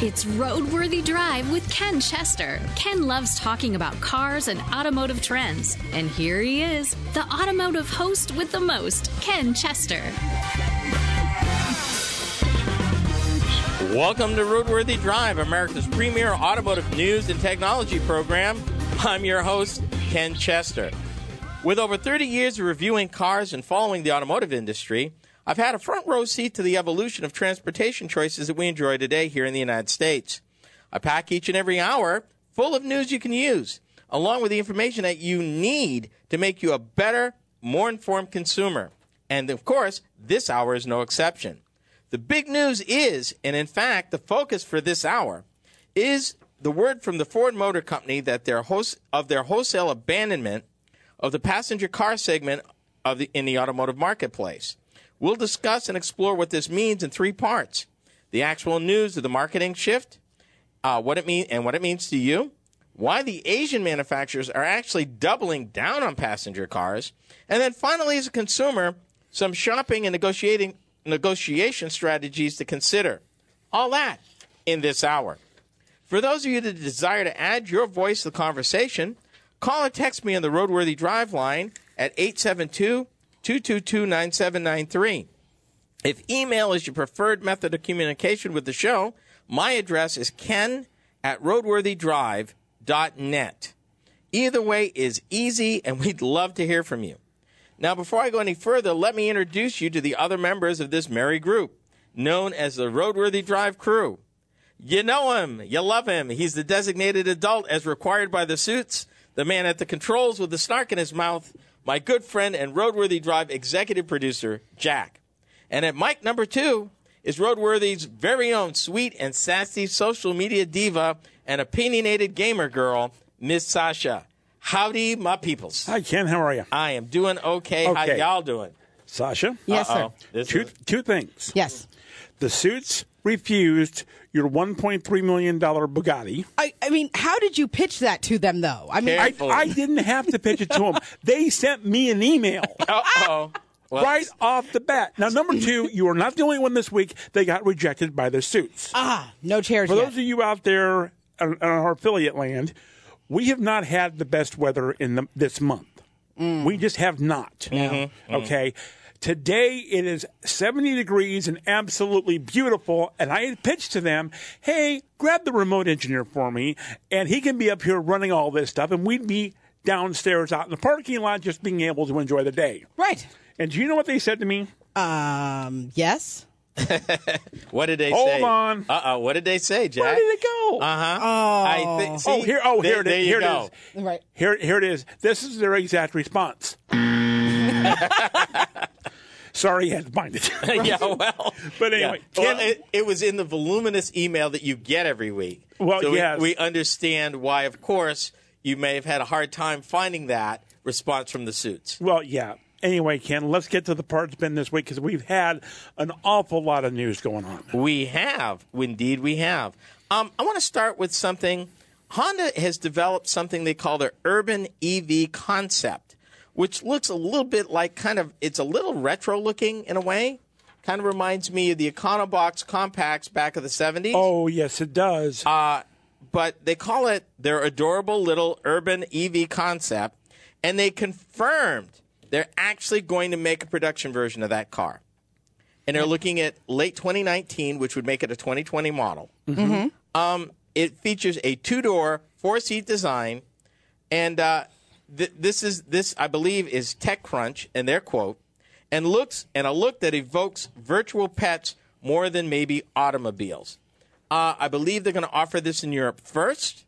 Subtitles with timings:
[0.00, 2.60] It's Roadworthy Drive with Ken Chester.
[2.76, 5.78] Ken loves talking about cars and automotive trends.
[5.92, 10.02] And here he is, the automotive host with the most, Ken Chester.
[13.94, 18.62] Welcome to Roadworthy Drive, America's premier automotive news and technology program.
[18.98, 20.90] I'm your host, Ken Chester.
[21.64, 25.14] With over 30 years of reviewing cars and following the automotive industry,
[25.46, 28.98] I've had a front row seat to the evolution of transportation choices that we enjoy
[28.98, 30.42] today here in the United States.
[30.92, 34.58] I pack each and every hour full of news you can use, along with the
[34.58, 37.32] information that you need to make you a better,
[37.62, 38.90] more informed consumer.
[39.30, 41.62] And of course, this hour is no exception.
[42.10, 45.44] The big news is, and in fact, the focus for this hour
[45.94, 50.64] is the word from the Ford Motor Company that their host of their wholesale abandonment
[51.20, 52.62] of the passenger car segment
[53.04, 54.76] of the in the automotive marketplace.
[55.20, 57.86] We'll discuss and explore what this means in three parts:
[58.30, 60.18] the actual news of the marketing shift,
[60.82, 62.52] uh, what it mean and what it means to you,
[62.94, 67.12] why the Asian manufacturers are actually doubling down on passenger cars,
[67.48, 68.94] and then finally, as a consumer,
[69.30, 70.74] some shopping and negotiating
[71.08, 73.20] negotiation strategies to consider.
[73.72, 74.18] All that
[74.66, 75.38] in this hour.
[76.06, 79.16] For those of you that desire to add your voice to the conversation,
[79.60, 83.06] call or text me on the Roadworthy Drive line at 872
[83.42, 85.28] 222 9793.
[86.04, 89.14] If email is your preferred method of communication with the show,
[89.48, 90.86] my address is ken
[91.24, 93.72] at roadworthydrive.net.
[94.30, 97.16] Either way is easy, and we'd love to hear from you.
[97.80, 100.90] Now, before I go any further, let me introduce you to the other members of
[100.90, 101.80] this merry group,
[102.12, 104.18] known as the Roadworthy Drive crew.
[104.80, 106.30] You know him, you love him.
[106.30, 110.50] He's the designated adult as required by the suits, the man at the controls with
[110.50, 115.20] the snark in his mouth, my good friend and Roadworthy Drive executive producer, Jack.
[115.70, 116.90] And at mic number two
[117.22, 123.66] is Roadworthy's very own sweet and sassy social media diva and opinionated gamer girl, Miss
[123.66, 124.26] Sasha.
[124.72, 125.86] Howdy, my peoples.
[125.86, 126.26] Hi, Ken.
[126.26, 126.66] How are you?
[126.70, 127.86] I am doing okay.
[127.86, 128.70] How y'all doing?
[129.06, 129.56] Sasha?
[129.64, 130.12] Yes, Uh-oh.
[130.20, 130.26] sir.
[130.34, 131.50] This Two, is- two things.
[131.54, 131.88] Yes.
[132.40, 136.44] The suits refused your $1.3 million Bugatti.
[136.58, 138.88] I, I mean, how did you pitch that to them, though?
[138.92, 140.98] I mean, I, I didn't have to pitch it to them.
[141.24, 143.52] They sent me an email Uh-oh.
[143.88, 145.14] Well, right off the bat.
[145.16, 148.28] Now, number two, you are not the only one this week They got rejected by
[148.28, 148.90] the suits.
[148.94, 150.04] ah, no chairs For yet.
[150.04, 151.04] those of you out there
[151.40, 152.74] in, in our affiliate land,
[153.28, 156.02] we have not had the best weather in the, this month.
[156.38, 156.64] Mm.
[156.64, 157.68] We just have not.
[157.70, 157.94] Mm-hmm.
[157.94, 158.34] Mm-hmm.
[158.34, 158.74] Okay.
[159.20, 163.12] Today it is 70 degrees and absolutely beautiful.
[163.18, 164.30] And I had pitched to them,
[164.60, 166.76] hey, grab the remote engineer for me,
[167.10, 170.66] and he can be up here running all this stuff, and we'd be downstairs out
[170.66, 172.84] in the parking lot just being able to enjoy the day.
[172.96, 173.26] right.
[173.60, 174.68] And do you know what they said to me?
[174.94, 176.46] Um, yes.
[177.70, 178.42] what did they Hold say?
[178.42, 178.86] on.
[178.88, 179.18] Uh oh.
[179.20, 180.04] What did they say, Jack?
[180.04, 180.78] Where did it go?
[180.80, 181.18] Uh huh.
[181.22, 181.64] Oh.
[181.64, 183.26] I thi- see, oh, here, oh, there- here it there is.
[183.26, 183.68] you Here go.
[183.94, 184.02] it is.
[184.04, 184.20] Right.
[184.34, 185.04] Here, here it is.
[185.20, 186.76] This is their exact response.
[189.52, 190.48] Sorry, you had to find it.
[190.86, 191.54] yeah, well.
[191.80, 192.42] But anyway, yeah.
[192.42, 195.62] Well, it, it was in the voluminous email that you get every week.
[195.80, 198.30] Well, so we- we, understand why, of course,
[198.62, 202.00] you may have had a hard time finding that response from the suits.
[202.00, 202.54] well, yeah.
[202.82, 205.62] Anyway, Ken, let's get to the part that's been this week because we've had
[205.96, 207.64] an awful lot of news going on.
[207.72, 209.74] We have, indeed, we have.
[210.10, 211.68] Um, I want to start with something.
[212.10, 216.14] Honda has developed something they call their urban EV concept,
[216.54, 220.00] which looks a little bit like kind of, it's a little retro looking in a
[220.00, 220.40] way.
[220.84, 224.12] Kind of reminds me of the Econobox compacts back of the 70s.
[224.14, 225.44] Oh, yes, it does.
[225.44, 225.82] Uh,
[226.30, 230.16] but they call it their adorable little urban EV concept,
[230.62, 231.90] and they confirmed
[232.30, 235.00] they're actually going to make a production version of that car.
[235.86, 239.30] And they're looking at late 2019, which would make it a 2020 model.
[240.14, 243.42] Um, it features a two-door, four-seat design,
[244.10, 244.64] and uh,
[245.16, 248.38] th- this is this I believe is TechCrunch and their quote,
[248.92, 253.78] and looks and a look that evokes virtual pets more than maybe automobiles.
[254.30, 256.84] Uh, I believe they're going to offer this in Europe first,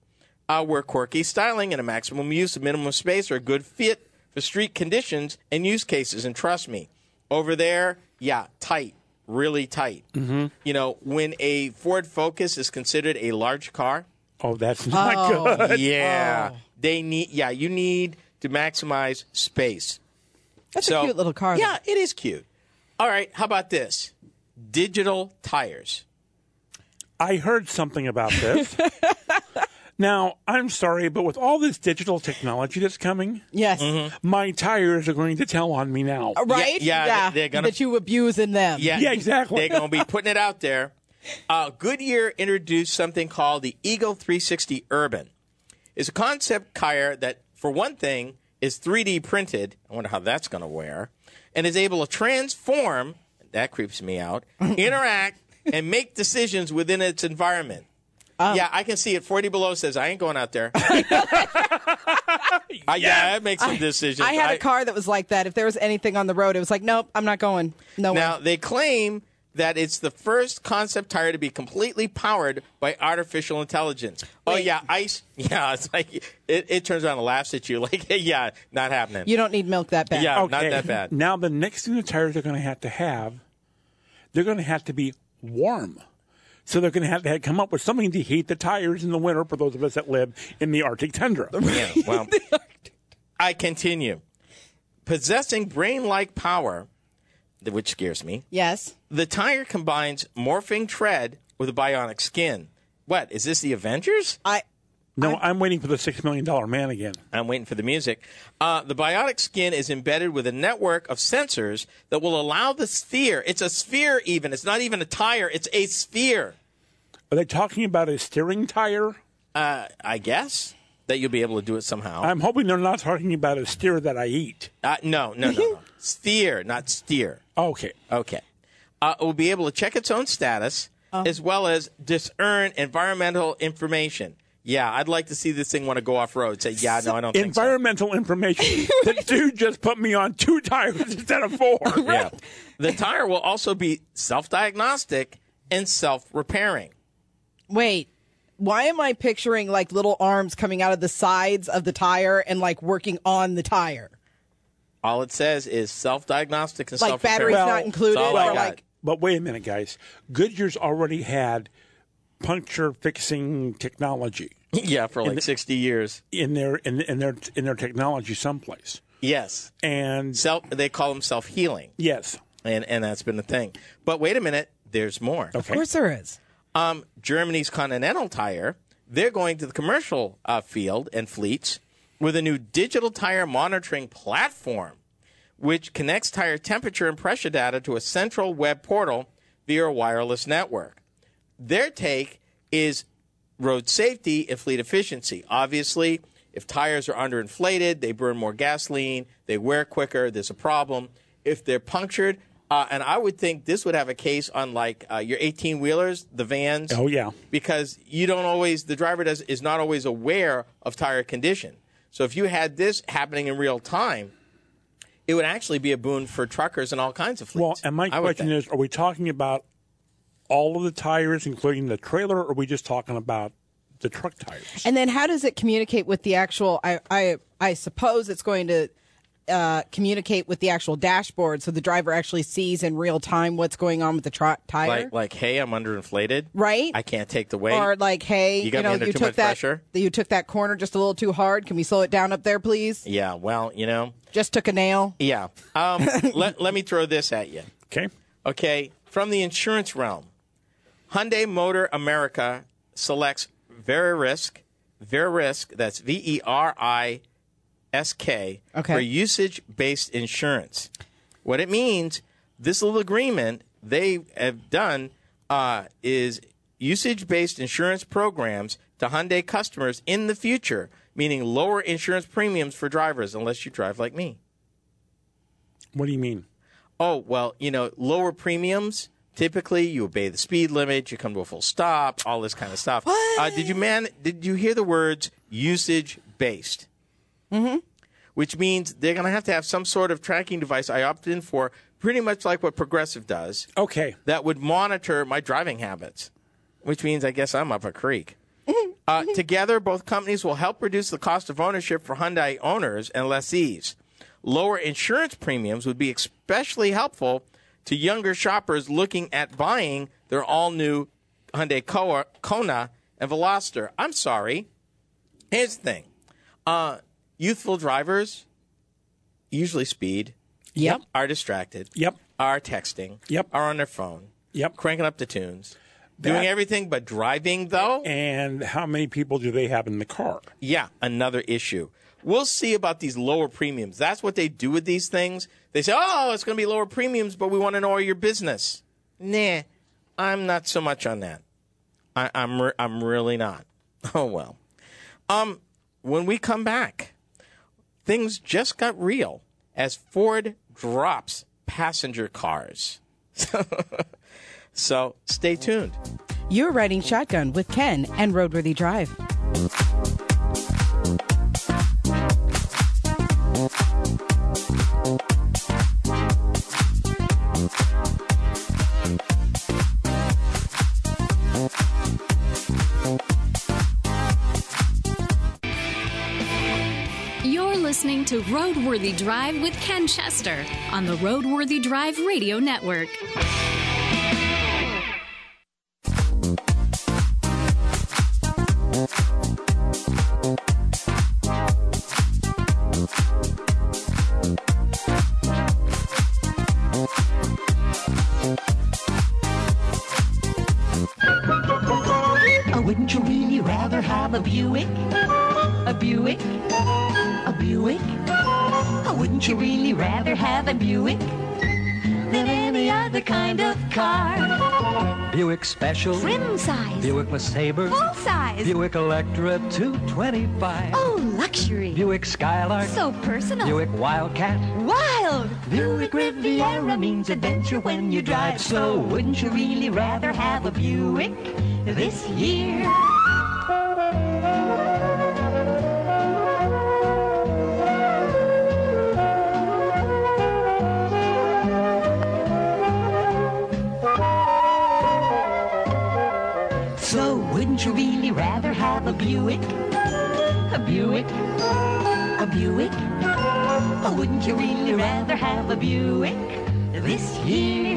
[0.48, 4.09] uh, where quirky styling and a maximum use of minimum space are a good fit
[4.40, 6.24] for street conditions and use cases.
[6.24, 6.88] And trust me,
[7.30, 8.94] over there, yeah, tight,
[9.26, 10.04] really tight.
[10.14, 10.46] Mm-hmm.
[10.64, 14.06] You know, when a Ford Focus is considered a large car,
[14.40, 15.30] oh, that's not
[15.68, 15.78] good.
[15.80, 17.28] yeah, they need.
[17.30, 20.00] Yeah, you need to maximize space.
[20.72, 21.56] That's So- a cute little car.
[21.56, 21.60] though.
[21.62, 22.46] Yeah, it is cute.
[22.98, 24.12] All right, how about this?
[24.70, 26.04] Digital tires.
[27.18, 28.74] I heard something about this.
[30.00, 33.80] now, I'm sorry, but with all this digital technology that's coming, Yes.
[34.22, 36.32] my tires are going to tell on me now.
[36.46, 36.80] Right?
[36.82, 38.78] yeah, they're gonna- that you abuse in them.
[38.82, 39.60] Yeah, Yeah, exactly.
[39.68, 40.92] They're going to be putting it out there.
[41.48, 45.30] Uh, Goodyear introduced something called the Eagle 360 Urban.
[45.94, 49.76] It's a concept tire that, for one thing, is 3D printed.
[49.90, 51.10] I wonder how that's going to wear,
[51.54, 53.16] and is able to transform.
[53.52, 54.44] That creeps me out.
[54.60, 57.84] interact and make decisions within its environment.
[58.40, 59.22] Um, yeah, I can see it.
[59.22, 60.70] 40 below says I ain't going out there.
[60.74, 61.02] Uh,
[62.96, 64.26] yeah, it makes some decisions.
[64.26, 65.46] I had a car that was like that.
[65.46, 67.74] If there was anything on the road, it was like, nope, I'm not going.
[67.98, 68.44] No Now, way.
[68.44, 69.22] they claim
[69.56, 74.24] that it's the first concept tire to be completely powered by artificial intelligence.
[74.46, 75.22] Oh, yeah, ice.
[75.36, 76.14] Yeah, it's like
[76.48, 79.24] it, it turns around and laughs at you like, yeah, not happening.
[79.26, 80.22] You don't need milk that bad.
[80.22, 80.36] Yeah.
[80.46, 81.12] not that bad.
[81.12, 83.34] Now, the next thing the tires are going to have to have,
[84.32, 86.00] they're going to have to be warm.
[86.70, 89.10] So they're going to have to come up with something to heat the tires in
[89.10, 91.50] the winter for those of us that live in the Arctic tundra.
[91.60, 92.28] Yeah, well,
[93.40, 94.20] I continue.
[95.04, 96.86] Possessing brain like power,
[97.68, 98.94] which scares me, Yes.
[99.10, 102.68] the tire combines morphing tread with a bionic skin.
[103.06, 103.32] What?
[103.32, 104.38] Is this the Avengers?
[104.44, 104.62] I.
[105.16, 107.14] No, I'm waiting for the $6 million man again.
[107.32, 108.22] I'm waiting for the music.
[108.60, 112.86] Uh, the bionic skin is embedded with a network of sensors that will allow the
[112.86, 113.42] sphere.
[113.44, 114.52] It's a sphere, even.
[114.52, 115.50] It's not even a tire.
[115.52, 116.54] It's a sphere.
[117.32, 119.14] Are they talking about a steering tire?
[119.54, 120.74] Uh, I guess
[121.06, 122.22] that you'll be able to do it somehow.
[122.22, 124.70] I'm hoping they're not talking about a steer that I eat.
[124.82, 125.78] Uh, no, no, no, no.
[125.98, 127.40] sphere, not steer.
[127.56, 127.92] Okay.
[128.10, 128.40] Okay.
[129.00, 133.56] Uh, it will be able to check its own status as well as discern environmental
[133.60, 134.36] information.
[134.62, 136.60] Yeah, I'd like to see this thing want to go off road.
[136.60, 137.62] Say, yeah, no, I don't think so.
[137.62, 138.64] Environmental information.
[139.04, 141.78] the dude just put me on two tires instead of four.
[141.96, 142.30] Yeah.
[142.78, 145.38] The tire will also be self diagnostic
[145.70, 146.90] and self repairing.
[147.70, 148.08] Wait.
[148.56, 152.40] Why am I picturing like little arms coming out of the sides of the tire
[152.40, 154.10] and like working on the tire?
[155.02, 157.68] All it says is self diagnostic and Like self batteries repairing.
[157.70, 158.68] not included That's all I or got.
[158.68, 159.96] like But wait a minute, guys.
[160.30, 161.70] Goodyear's already had
[162.40, 166.22] puncture fixing technology yeah, for like 60 years.
[166.30, 169.00] in their in, in their in their technology someplace.
[169.22, 169.72] Yes.
[169.82, 171.90] And Self, they call them self healing.
[171.96, 173.72] yes, And, and that's been the thing.
[174.04, 175.50] But wait a minute, there's more.
[175.54, 176.40] Of course there is.
[176.74, 178.76] Um, Germany's Continental Tire,
[179.08, 181.80] they're going to the commercial uh, field and fleets
[182.20, 184.98] with a new digital tire monitoring platform,
[185.56, 189.28] which connects tire temperature and pressure data to a central web portal
[189.66, 191.02] via a wireless network.
[191.58, 192.40] Their take
[192.70, 193.04] is
[193.58, 195.44] road safety and fleet efficiency.
[195.48, 196.20] Obviously,
[196.52, 201.08] if tires are underinflated, they burn more gasoline, they wear quicker, there's a problem.
[201.44, 202.38] If they're punctured,
[202.70, 205.80] uh, and I would think this would have a case on like uh, your 18
[205.80, 206.92] wheelers, the vans.
[206.92, 207.30] Oh, yeah.
[207.50, 211.76] Because you don't always, the driver does is not always aware of tire condition.
[212.10, 214.32] So if you had this happening in real time,
[215.26, 217.62] it would actually be a boon for truckers and all kinds of fleets.
[217.62, 219.64] Well, and my I question is: Are we talking about
[220.48, 223.52] all of the tires, including the trailer, or are we just talking about
[224.00, 224.82] the truck tires?
[224.84, 226.80] And then how does it communicate with the actual?
[226.82, 228.88] I I I suppose it's going to
[229.50, 233.76] uh, communicate with the actual dashboard, so the driver actually sees in real time what's
[233.76, 234.88] going on with the tr- tire.
[234.88, 236.46] like, like, hey, I'm underinflated.
[236.54, 236.90] Right.
[236.94, 237.74] I can't take the weight.
[237.74, 239.82] or like, hey, You you, got me know, under you too took much that pressure?
[239.92, 241.66] you took that corner just a little too hard.
[241.66, 243.06] Can we slow it down up there, please?
[243.06, 245.14] yeah, well, you know, Just took a nail.
[245.18, 245.48] yeah.
[245.74, 247.62] Um, let, let me throw this at you.
[247.86, 248.08] Okay.
[248.46, 250.26] Okay, from the insurance realm,
[251.12, 253.48] Hyundai Motor America selects
[253.84, 254.58] Verisk,
[255.04, 257.20] Verisk, that's V E R I
[257.92, 258.94] S K, Okay.
[258.94, 260.90] for usage based insurance.
[261.42, 262.22] What it means,
[262.58, 265.10] this little agreement they have done
[265.48, 266.40] uh, is
[266.78, 272.88] usage based insurance programs to Hyundai customers in the future, meaning lower insurance premiums for
[272.88, 274.38] drivers unless you drive like me.
[275.94, 276.44] What do you mean?
[277.00, 279.08] Oh, well, you know, lower premiums.
[279.34, 282.72] Typically, you obey the speed limit, you come to a full stop, all this kind
[282.72, 283.04] of stuff.
[283.06, 284.08] Uh, did you man?
[284.22, 286.86] Did you hear the words usage based?
[287.52, 287.78] Mm-hmm.
[288.34, 290.88] Which means they're going to have to have some sort of tracking device.
[290.88, 293.66] I opted in for pretty much like what Progressive does.
[293.76, 294.16] Okay.
[294.24, 296.30] That would monitor my driving habits,
[296.82, 298.36] which means I guess I'm up a creek.
[299.10, 303.28] Uh, together, both companies will help reduce the cost of ownership for Hyundai owners and
[303.28, 303.96] lessees.
[304.44, 307.44] Lower insurance premiums would be especially helpful
[307.86, 311.08] to younger shoppers looking at buying their all new
[311.52, 313.88] Hyundai Kona and Veloster.
[313.98, 314.68] I'm sorry.
[315.50, 316.04] Here's the thing
[316.64, 316.98] uh,
[317.40, 318.44] youthful drivers
[319.50, 320.34] usually speed,
[320.74, 321.00] Yep.
[321.14, 322.16] are distracted, Yep.
[322.38, 323.48] are texting, Yep.
[323.52, 324.76] are on their phone, Yep.
[324.76, 325.74] cranking up the tunes.
[326.20, 328.02] Doing That- everything but driving, though?
[328.02, 330.42] And how many people do they have in the car?
[330.60, 331.88] Yeah, another issue.
[332.22, 333.96] We'll see about these lower premiums.
[333.96, 335.48] That's what they do with these things.
[335.72, 338.00] They say, oh, it's going to be lower premiums, but we want to know all
[338.00, 338.82] your business.
[339.18, 339.62] Nah,
[340.18, 341.40] I'm not so much on that.
[342.14, 343.64] I, I'm, re- I'm really not.
[344.14, 344.56] Oh, well.
[345.30, 345.60] Um,
[346.02, 347.14] when we come back,
[348.10, 349.40] things just got real
[349.76, 352.98] as Ford drops passenger cars.
[354.72, 355.92] so stay tuned.
[356.48, 359.16] You're riding shotgun with Ken and Roadworthy Drive.
[378.30, 383.08] To Roadworthy Drive with Ken Chester on the Roadworthy Drive Radio Network.
[417.30, 417.88] Buick LeSabre.
[417.90, 420.90] full size, Buick Electra 225.
[420.94, 422.88] oh luxury, Buick Skylark.
[422.88, 424.58] so personal, Buick Wildcat.
[424.84, 425.48] wild.
[425.70, 428.60] Buick Riviera means adventure when you drive.
[428.60, 431.32] So wouldn't you really rather have a Buick
[431.84, 432.90] this year?
[447.80, 449.62] Wouldn't you really rather have a Buick?
[449.62, 451.24] A Buick?
[451.30, 452.92] A Buick?
[454.18, 456.36] Wouldn't you really rather have a Buick
[456.92, 457.96] this year?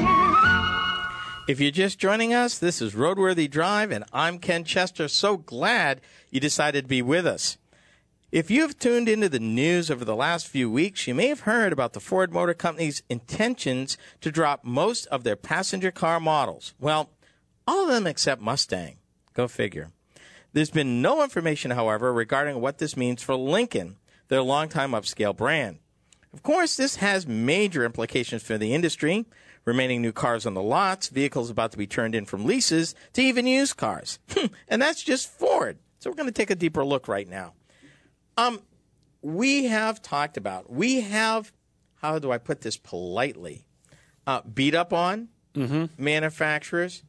[1.49, 5.09] If you're just joining us, this is Roadworthy Drive, and I'm Ken Chester.
[5.09, 5.99] So glad
[6.31, 7.57] you decided to be with us.
[8.31, 11.73] If you've tuned into the news over the last few weeks, you may have heard
[11.73, 16.73] about the Ford Motor Company's intentions to drop most of their passenger car models.
[16.79, 17.09] Well,
[17.67, 18.99] all of them except Mustang.
[19.33, 19.89] Go figure.
[20.53, 23.97] There's been no information, however, regarding what this means for Lincoln,
[24.27, 25.79] their longtime upscale brand.
[26.31, 29.25] Of course, this has major implications for the industry.
[29.65, 33.21] Remaining new cars on the lots, vehicles about to be turned in from leases, to
[33.21, 34.19] even used cars.
[34.67, 35.77] and that's just Ford.
[35.99, 37.53] So we're going to take a deeper look right now.
[38.35, 38.61] Um,
[39.21, 41.53] we have talked about, we have,
[42.01, 43.65] how do I put this politely,
[44.27, 45.29] uh, beat up on
[45.97, 47.03] manufacturers.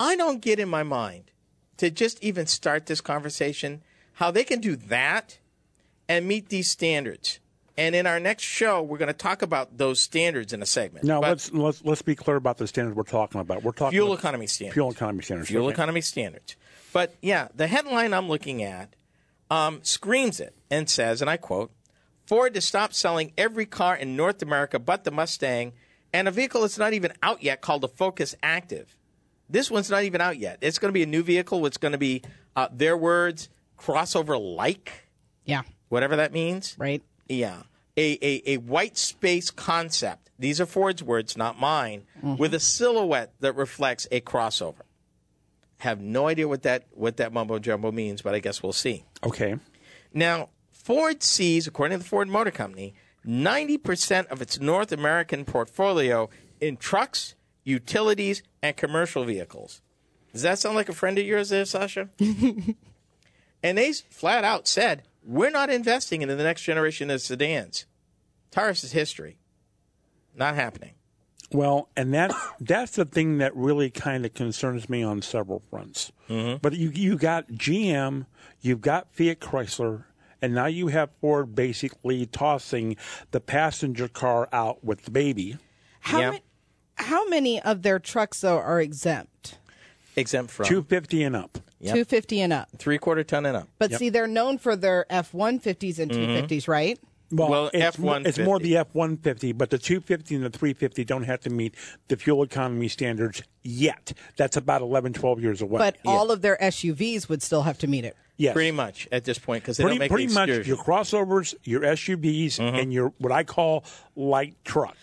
[0.00, 1.30] I don't get in my mind
[1.78, 3.82] to just even start this conversation
[4.14, 5.38] how they can do that
[6.08, 7.38] and meet these standards.
[7.78, 11.04] And in our next show, we're going to talk about those standards in a segment.
[11.04, 13.62] Now But let's let's let's be clear about the standards we're talking about.
[13.62, 14.74] We're talking fuel economy standards.
[14.74, 15.50] fuel economy standards.
[15.50, 15.74] Fuel okay.
[15.74, 16.56] economy standards.
[16.94, 18.96] But yeah, the headline I'm looking at
[19.50, 21.70] um, screams it and says, and I quote,
[22.24, 25.74] Ford to stop selling every car in North America but the Mustang
[26.12, 28.96] and a vehicle that's not even out yet called the Focus Active.
[29.48, 30.58] This one's not even out yet.
[30.60, 31.64] It's going to be a new vehicle.
[31.66, 32.22] It's going to be,
[32.56, 33.48] uh, their words,
[33.78, 35.08] crossover like,
[35.44, 36.74] Yeah, whatever that means.
[36.78, 37.02] right.
[37.28, 37.62] Yeah.
[37.96, 40.30] A, a, a white space concept.
[40.38, 44.82] These are Ford's words, not mine, with a silhouette that reflects a crossover.
[45.78, 49.04] Have no idea what that what that mumbo jumbo means, but I guess we'll see.
[49.24, 49.56] Okay.
[50.12, 52.94] Now, Ford sees, according to the Ford Motor Company,
[53.26, 56.28] 90% of its North American portfolio
[56.60, 57.34] in trucks,
[57.66, 59.82] utilities, and commercial vehicles.
[60.32, 62.08] Does that sound like a friend of yours there, Sasha?
[63.62, 67.84] and they flat out said, we're not investing in the next generation of sedans.
[68.50, 69.38] Taurus is history.
[70.34, 70.92] Not happening.
[71.52, 76.12] Well, and that that's the thing that really kind of concerns me on several fronts.
[76.28, 76.58] Mm-hmm.
[76.60, 78.26] But you you got GM,
[78.60, 80.04] you've got Fiat Chrysler,
[80.42, 82.96] and now you have Ford basically tossing
[83.30, 85.56] the passenger car out with the baby.
[86.00, 86.38] How Yeah.
[86.98, 89.58] Ma- how many of their trucks though are exempt?
[90.16, 91.58] Exempt from Two fifty and up.
[91.80, 91.94] Yep.
[91.94, 92.68] Two fifty and up.
[92.78, 93.68] three quarter ton and up.
[93.78, 93.98] But Yep.
[93.98, 96.98] see, they're known for their F one fifties and two fifties, right?
[97.32, 100.48] Well, it's, more, it's more the F one fifty, but the two fifty and the
[100.50, 101.74] three fifty don't have to meet
[102.08, 104.12] the fuel economy standards yet.
[104.36, 105.78] That's about 11, 12 years away.
[105.78, 108.16] But all of their SUVs would still have to meet it.
[108.36, 108.54] yes.
[108.54, 110.74] Pretty much at this point because they pretty, don't make pretty the much excursion.
[110.76, 112.76] your crossovers, your SUVs, Mm-hmm.
[112.76, 113.84] and your what I call
[114.14, 114.96] light truck.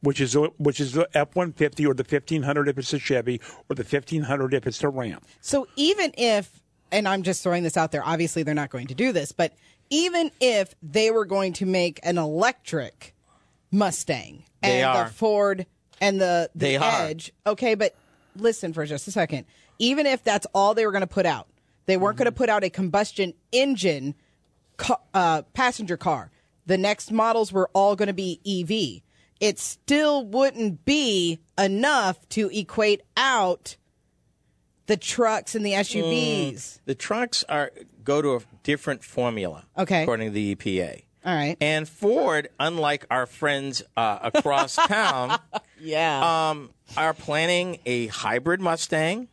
[0.00, 2.98] Which is which is the F one fifty or the fifteen hundred if it's a
[2.98, 5.20] Chevy or the fifteen hundred if it's a Ram.
[5.40, 6.62] So even if,
[6.92, 9.52] and I'm just throwing this out there, obviously they're not going to do this, but
[9.90, 13.14] even if they were going to make an electric
[13.70, 15.04] Mustang They and are.
[15.04, 15.66] the Ford
[16.00, 17.02] and the, the They are.
[17.06, 17.94] Edge, okay, but
[18.36, 19.46] listen for just a second.
[19.78, 21.48] Even if that's all they were going to put out,
[21.86, 22.24] they weren't Mm-hmm.
[22.24, 24.14] going to put out a combustion engine
[24.76, 26.30] ca- uh, passenger car.
[26.66, 29.02] The next models were all going to be EV.
[29.40, 33.76] It still wouldn't be enough to equate out
[34.86, 36.78] the trucks and the SUVs.
[36.84, 37.72] The trucks are
[38.04, 40.02] go to a different formula, Okay.
[40.02, 41.02] according to the EPA.
[41.24, 41.56] All right.
[41.60, 45.38] And Ford, unlike our friends uh, across town,
[45.80, 46.50] yeah.
[46.50, 49.28] um, are planning a hybrid Mustang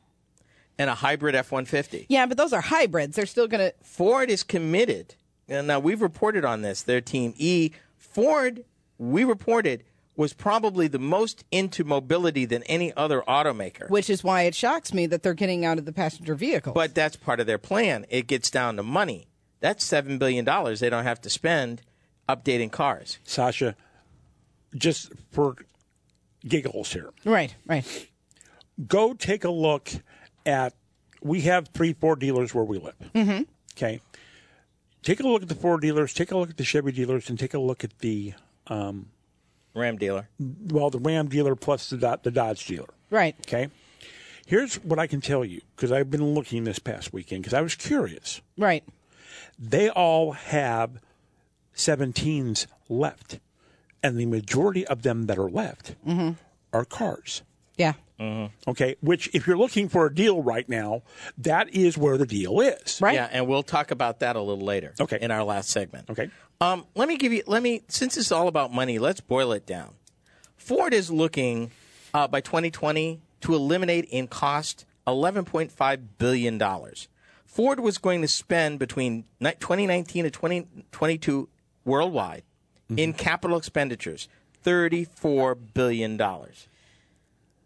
[0.80, 2.06] and a hybrid F one fifty.
[2.10, 3.18] yeah, but those are hybrids.
[3.18, 3.74] They're still going to.
[3.84, 5.16] Ford is committed,
[5.50, 6.82] and now we've reported on this.
[6.82, 8.64] Their team E Ford,
[8.98, 9.84] we reported
[10.22, 13.90] was probably the most into mobility than any other automaker.
[13.90, 16.74] Which is why it shocks me that they're getting out of the passenger vehicle.
[16.74, 18.06] But that's part of their plan.
[18.08, 19.30] It gets down to money.
[19.62, 21.82] That's seven billion dollars they don't have to spend
[22.30, 23.18] updating cars.
[23.24, 23.76] Sasha,
[24.76, 25.56] just for
[26.48, 28.08] giggles here, right, right.
[28.88, 29.90] go take a look
[30.46, 30.76] at.
[31.24, 32.96] We have three Ford dealers where we live.
[33.16, 33.44] Mm-hmm.
[33.76, 34.02] Okay,
[35.02, 36.14] take a look at the Ford dealers.
[36.14, 38.36] Take a look at the Chevy dealers, and take a look at the
[39.74, 40.30] Ram dealer.
[40.40, 42.94] well, the Ram dealer plus the Dod- the Dodge dealer.
[43.10, 43.36] Right.
[43.42, 43.70] Okay.
[44.46, 47.62] Here's what I can tell you because I've been looking this past weekend because I
[47.62, 48.42] was curious.
[48.58, 48.84] Right.
[49.58, 51.00] They all have
[51.76, 53.40] 17s left,
[54.04, 56.32] and the majority of them that are left mm-hmm.
[56.74, 57.44] are cars.
[57.78, 57.94] Yeah.
[58.20, 58.70] Mm-hmm.
[58.70, 61.02] Okay, which if you're looking for a deal right now,
[61.40, 63.00] that is where the deal is.
[63.02, 63.16] Right.
[63.16, 64.94] Yeah, and we'll talk about that a little later.
[65.00, 65.18] Okay.
[65.20, 66.10] In our last segment.
[66.10, 66.30] Okay.
[66.62, 67.42] Um, let me give you.
[67.48, 69.00] Let me since it's all about money.
[69.00, 69.96] Let's boil it down.
[70.56, 71.72] Ford is looking
[72.14, 77.08] uh, by 2020 to eliminate in cost 11.5 billion dollars.
[77.46, 81.50] Ford was going to spend between 2019 and 2022
[81.84, 82.44] worldwide
[82.96, 84.30] in capital expenditures
[84.62, 86.68] 34 billion dollars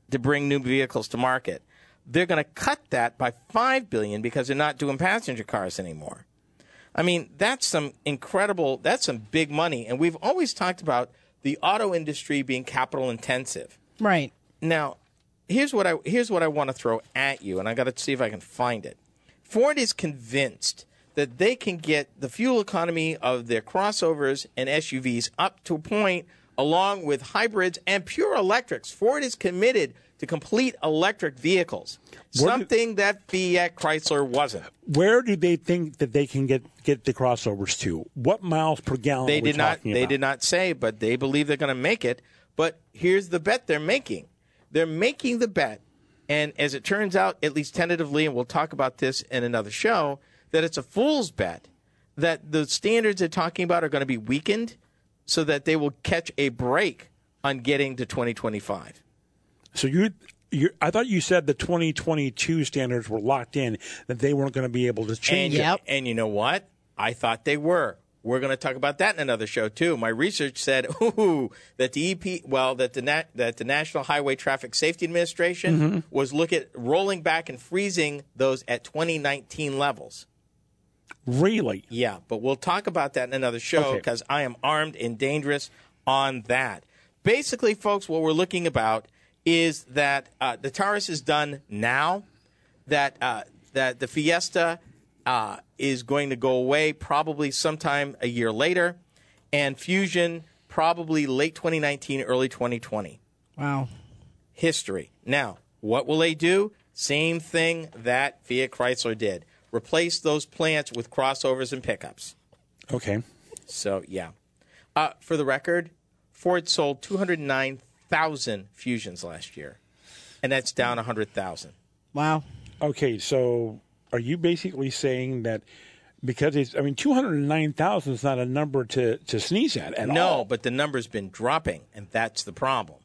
[0.09, 1.61] to bring new vehicles to market.
[2.07, 6.25] They're going to cut that by 5 billion because they're not doing passenger cars anymore.
[6.95, 9.85] I mean, that's some incredible, that's some big money.
[9.85, 13.77] And we've always talked about the auto industry being capital intensive.
[13.99, 14.31] Right.
[14.61, 14.97] Now,
[15.47, 17.93] here's what I here's what I want to throw at you, and I got to
[18.01, 18.97] see if I can find it.
[19.43, 25.29] Ford is convinced that they can get the fuel economy of their crossovers and SUVs
[25.37, 26.25] up to a point,
[26.57, 28.91] along with hybrids and pure electrics.
[28.91, 34.65] Ford is committed to complete electric vehicles, Where do- something that Fiat Chrysler wasn't.
[34.85, 38.09] Where do they think that they can get, get the crossovers to?
[38.13, 39.27] What miles per gallon?
[39.27, 39.83] They are we did not.
[39.83, 40.09] They about?
[40.09, 42.21] did not say, but they believe they're going to make it.
[42.55, 44.27] But here's the bet they're making.
[44.71, 45.81] They're making the bet,
[46.27, 49.71] and as it turns out, at least tentatively, and we'll talk about this in another
[49.71, 50.19] show,
[50.51, 51.67] that it's a fool's bet
[52.17, 54.75] that the standards they're talking about are going to be weakened,
[55.25, 57.09] so that they will catch a break
[57.43, 59.01] on getting to 2025.
[59.75, 60.09] So you,
[60.51, 64.65] you, I thought you said the 2022 standards were locked in that they weren't going
[64.65, 65.81] to be able to change you- it.
[65.87, 66.67] and you know what?
[66.97, 67.97] I thought they were.
[68.23, 69.97] We're going to talk about that in another show too.
[69.97, 74.35] My research said ooh, that the EP, well, that the Na- that the National Highway
[74.35, 75.99] Traffic Safety Administration Mm-hmm.
[76.09, 80.25] was look at rolling back and freezing those at 2019 levels.
[81.27, 81.85] Really?
[81.89, 83.97] Yeah, but we'll talk about that in another show Okay.
[83.97, 85.69] because I am armed and dangerous
[86.07, 86.83] on that.
[87.23, 89.07] Basically, folks, what we're looking about
[89.45, 92.23] is that uh, the Taurus is done now.
[92.87, 94.79] That uh, that the Fiesta
[95.25, 98.97] uh, is going to go away probably sometime a year later,
[99.51, 103.19] and Fusion probably late 2019, early 2020
[103.57, 103.87] Wow.
[104.53, 105.11] history.
[105.25, 106.73] Now, what will they do?
[106.93, 109.45] Same thing that Fiat Chrysler did.
[109.71, 112.35] Replace those plants with crossovers and pickups.
[112.93, 113.23] Okay.
[113.65, 114.29] So, yeah.
[114.95, 115.89] Uh, for the record,
[116.31, 117.81] Ford sold 209,000
[118.73, 119.79] Fusions last year,
[120.43, 121.71] and that's down 100,000.
[122.13, 122.43] Wow.
[122.81, 123.17] Okay.
[123.17, 123.81] So
[124.13, 125.61] are you basically saying that
[126.23, 130.27] because it's, I mean, 209,000 is not a number to, to sneeze at at No,
[130.27, 130.45] all?
[130.45, 132.99] but the number's been dropping, and that's the problem.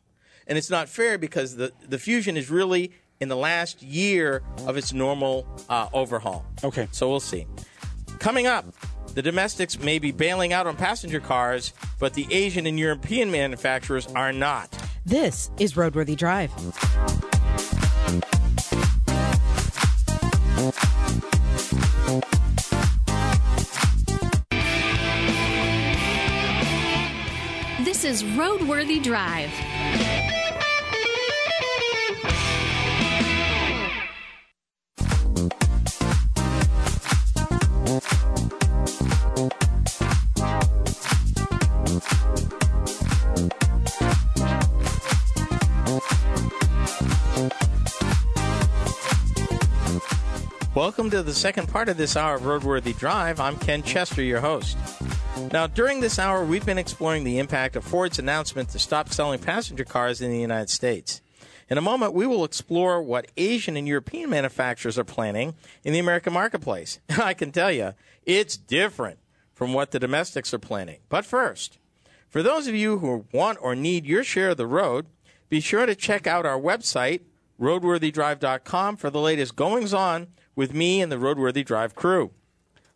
[0.47, 4.77] And it's not fair because the, the Fusion is really in the last year of
[4.77, 6.45] its normal uh, overhaul.
[6.65, 6.89] Okay.
[6.93, 7.47] So we'll see.
[8.19, 8.65] Coming up,
[9.15, 14.07] the domestics may be bailing out on passenger cars, but the Asian and European manufacturers
[14.09, 14.69] are not.
[15.11, 16.55] This is Roadworthy Drive.
[27.85, 29.51] This is Roadworthy Drive.
[50.81, 53.39] Welcome to the second part of this hour of Roadworthy Drive.
[53.39, 54.79] I'm Ken Chester, your host.
[55.53, 59.41] Now, during this hour, we've been exploring the impact of Ford's announcement to stop selling
[59.41, 61.21] passenger cars in the United States.
[61.69, 65.53] In a moment, we will explore what Asian and European manufacturers are planning
[65.85, 66.99] in the American marketplace.
[67.11, 67.93] I can tell you,
[68.25, 69.19] it's different
[69.53, 71.01] from what the domestics are planning.
[71.11, 71.77] But first,
[72.27, 75.05] for those of you who want or need your share of the road,
[75.51, 77.21] be sure to check out our website,
[77.61, 80.29] roadworthydrive.com, for the latest goings on
[80.61, 82.33] with me and the Roadworthy Drive crew.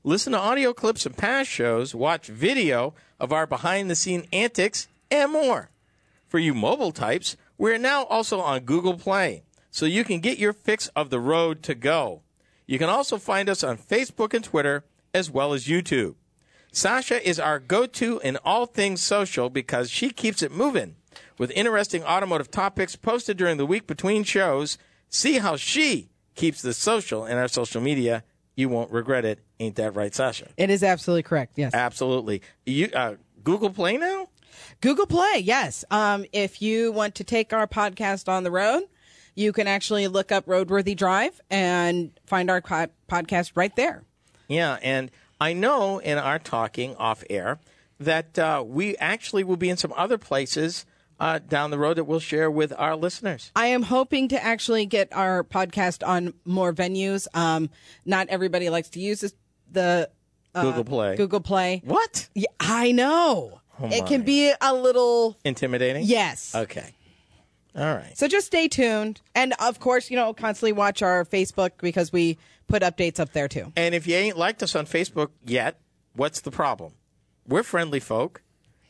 [0.02, 4.86] Listen to audio clips of past shows, watch video of our behind the scene antics,
[5.10, 5.70] and more.
[6.26, 10.52] For you mobile types, we're now also on Google Play, so you can get your
[10.52, 12.20] fix of the road to go.
[12.66, 16.16] You can also find us on Facebook and Twitter, as well as YouTube.
[16.70, 20.96] Sasha is our go to in all things social because she keeps it moving
[21.38, 24.76] with interesting automotive topics posted during the week between shows.
[25.08, 28.24] See how she keeps the social in our social media.
[28.56, 29.40] You won't regret it.
[29.58, 30.48] Ain't that right, Sasha?
[30.56, 31.54] It is absolutely correct.
[31.56, 31.74] Yes.
[31.74, 32.42] Absolutely.
[32.66, 34.28] You uh, Google Play now?
[34.80, 35.84] Google Play, yes.
[35.90, 38.84] Um, if you want to take our podcast on the road,
[39.34, 44.04] you can actually look up Roadworthy Drive and find our po- podcast right there.
[44.46, 47.58] Yeah, and I know in our talking off air
[47.98, 50.86] that uh, we actually will be in some other places
[51.20, 53.50] uh, down the road that we'll share with our listeners.
[53.54, 57.26] I am hoping to actually get our podcast on more venues.
[57.34, 57.70] Um,
[58.04, 59.34] not everybody likes to use this,
[59.70, 60.10] the
[60.54, 61.16] Google Play.
[61.16, 61.82] Google Play.
[61.84, 62.28] What?
[62.34, 63.60] Yeah, I know.
[63.82, 66.04] it can be a little Intimidating?
[66.04, 66.54] yes.
[66.54, 66.94] Okay.
[67.76, 68.16] All right.
[68.16, 72.38] So just stay tuned, and of course, you know, constantly watch our Facebook because we
[72.68, 73.72] put updates up there too.
[73.76, 75.80] And if you ain't liked us on Facebook yet,
[76.14, 76.92] what's the problem?
[77.48, 78.42] We're friendly folk.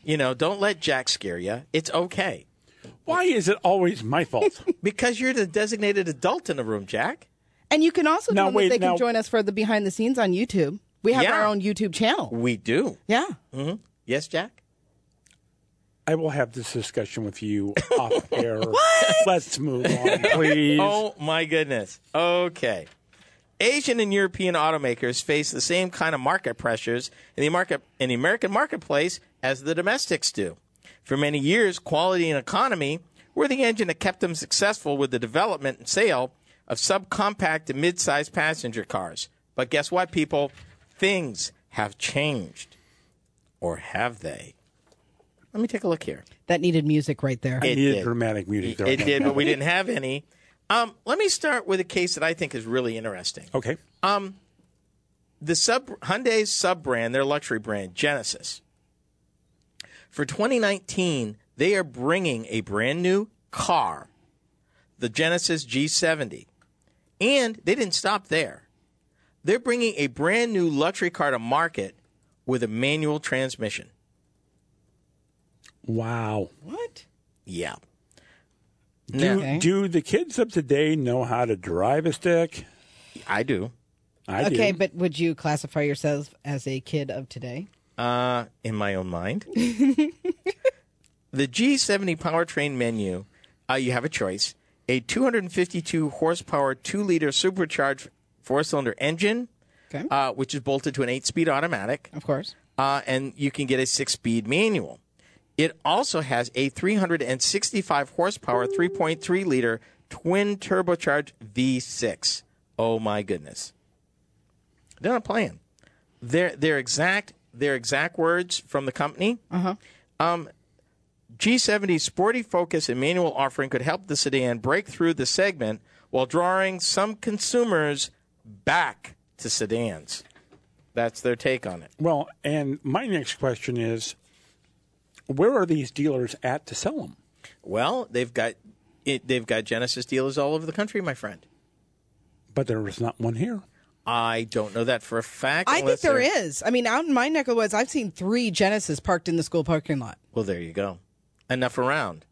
[0.05, 1.62] You know, don't let Jack scare you.
[1.73, 2.47] It's okay.
[3.05, 4.62] Why is it always my fault?
[4.83, 7.27] Because you're the designated adult in the room, Jack.
[7.71, 9.43] And you can also Now, tell them wait, that they now- can join us for
[9.43, 10.79] the behind the scenes on YouTube.
[11.03, 11.33] We have Yeah.
[11.40, 12.29] our own YouTube channel.
[12.33, 12.99] We do.
[13.09, 13.27] Yeah.
[13.55, 13.77] Mm-hmm.
[14.07, 14.62] Yes, Jack?
[16.07, 18.61] I will have this discussion with you off air.
[18.61, 19.14] what?
[19.27, 20.79] Let's move on, please.
[20.81, 21.99] Oh my goodness.
[22.14, 22.87] Okay.
[23.61, 28.09] Asian and European automakers face the same kind of market pressures in the market in
[28.11, 30.57] the American marketplace as the domestics do.
[31.02, 33.00] For many years, quality and economy
[33.35, 36.33] were the engine that kept them successful with the development and sale
[36.66, 39.28] of subcompact and mid-sized passenger cars.
[39.54, 40.50] But guess what, people?
[40.96, 42.78] Things have changed.
[43.61, 44.54] Or have they?
[45.52, 46.24] Let me take a look here.
[46.46, 47.61] That needed music right there.
[47.62, 48.04] I It needed did.
[48.04, 48.87] dramatic music there.
[48.87, 50.24] It did, but we didn't have any.
[50.70, 53.44] Um, let me start with a case that I think is really interesting.
[53.54, 53.76] Okay.
[54.02, 54.37] Um,
[55.42, 58.62] The sub Hyundai's sub brand, their luxury brand, Genesis.
[60.14, 64.07] For 2019, they are bringing a brand new car,
[64.96, 66.46] the Genesis G70,
[67.20, 68.68] and they didn't stop there.
[69.42, 71.96] They're bringing a brand new luxury car to market
[72.46, 73.90] with a manual transmission.
[75.85, 76.50] Wow.
[76.62, 77.07] What?
[77.44, 77.74] Yeah.
[79.11, 79.59] Do, Okay.
[79.59, 82.66] do the kids of today know how to drive a stick?
[83.27, 83.72] I do.
[84.29, 84.55] I do.
[84.55, 84.79] okay, do.
[84.79, 87.66] but would you classify yourself as a kid of today?
[87.98, 89.46] Uh, in my own mind.
[89.54, 93.24] the G70 powertrain menu,
[93.70, 94.54] uh, you have a choice:
[94.88, 98.11] a 252 horsepower, two liter supercharged
[98.42, 99.48] four cylinder engine,
[99.94, 100.07] Okay.
[100.11, 102.54] uh, which is bolted to an eight speed automatic, of course.
[102.78, 104.98] uh, and you can get a six speed manual.
[105.57, 109.80] It also has a 365 horsepower, 3.3 liter
[110.11, 112.42] twin turbocharged V6.
[112.76, 113.72] Oh my goodness.
[115.00, 115.61] They're not playing.
[116.20, 119.38] Their their exact their exact words from the company.
[120.21, 120.49] Um,
[121.38, 126.27] G70's sporty focus and manual offering could help the sedan break through the segment while
[126.27, 128.11] drawing some consumers
[128.45, 130.23] back to sedans.
[130.95, 131.90] That's their take on it.
[131.99, 134.14] Well, and my next question is
[135.27, 137.17] where are these dealers at to sell them?
[137.62, 138.55] Well, they've got
[139.05, 141.45] it, they've got Genesis dealers all over the country, my friend.
[142.55, 143.62] But there is not one here.
[144.07, 145.69] I don't know that for a fact.
[145.69, 146.62] I think unless there they're- is.
[146.64, 149.37] I mean, out in my neck of the woods, I've seen three Genesis parked in
[149.37, 150.19] the school parking lot.
[150.35, 150.99] Well, there you go.
[151.49, 152.25] Enough around.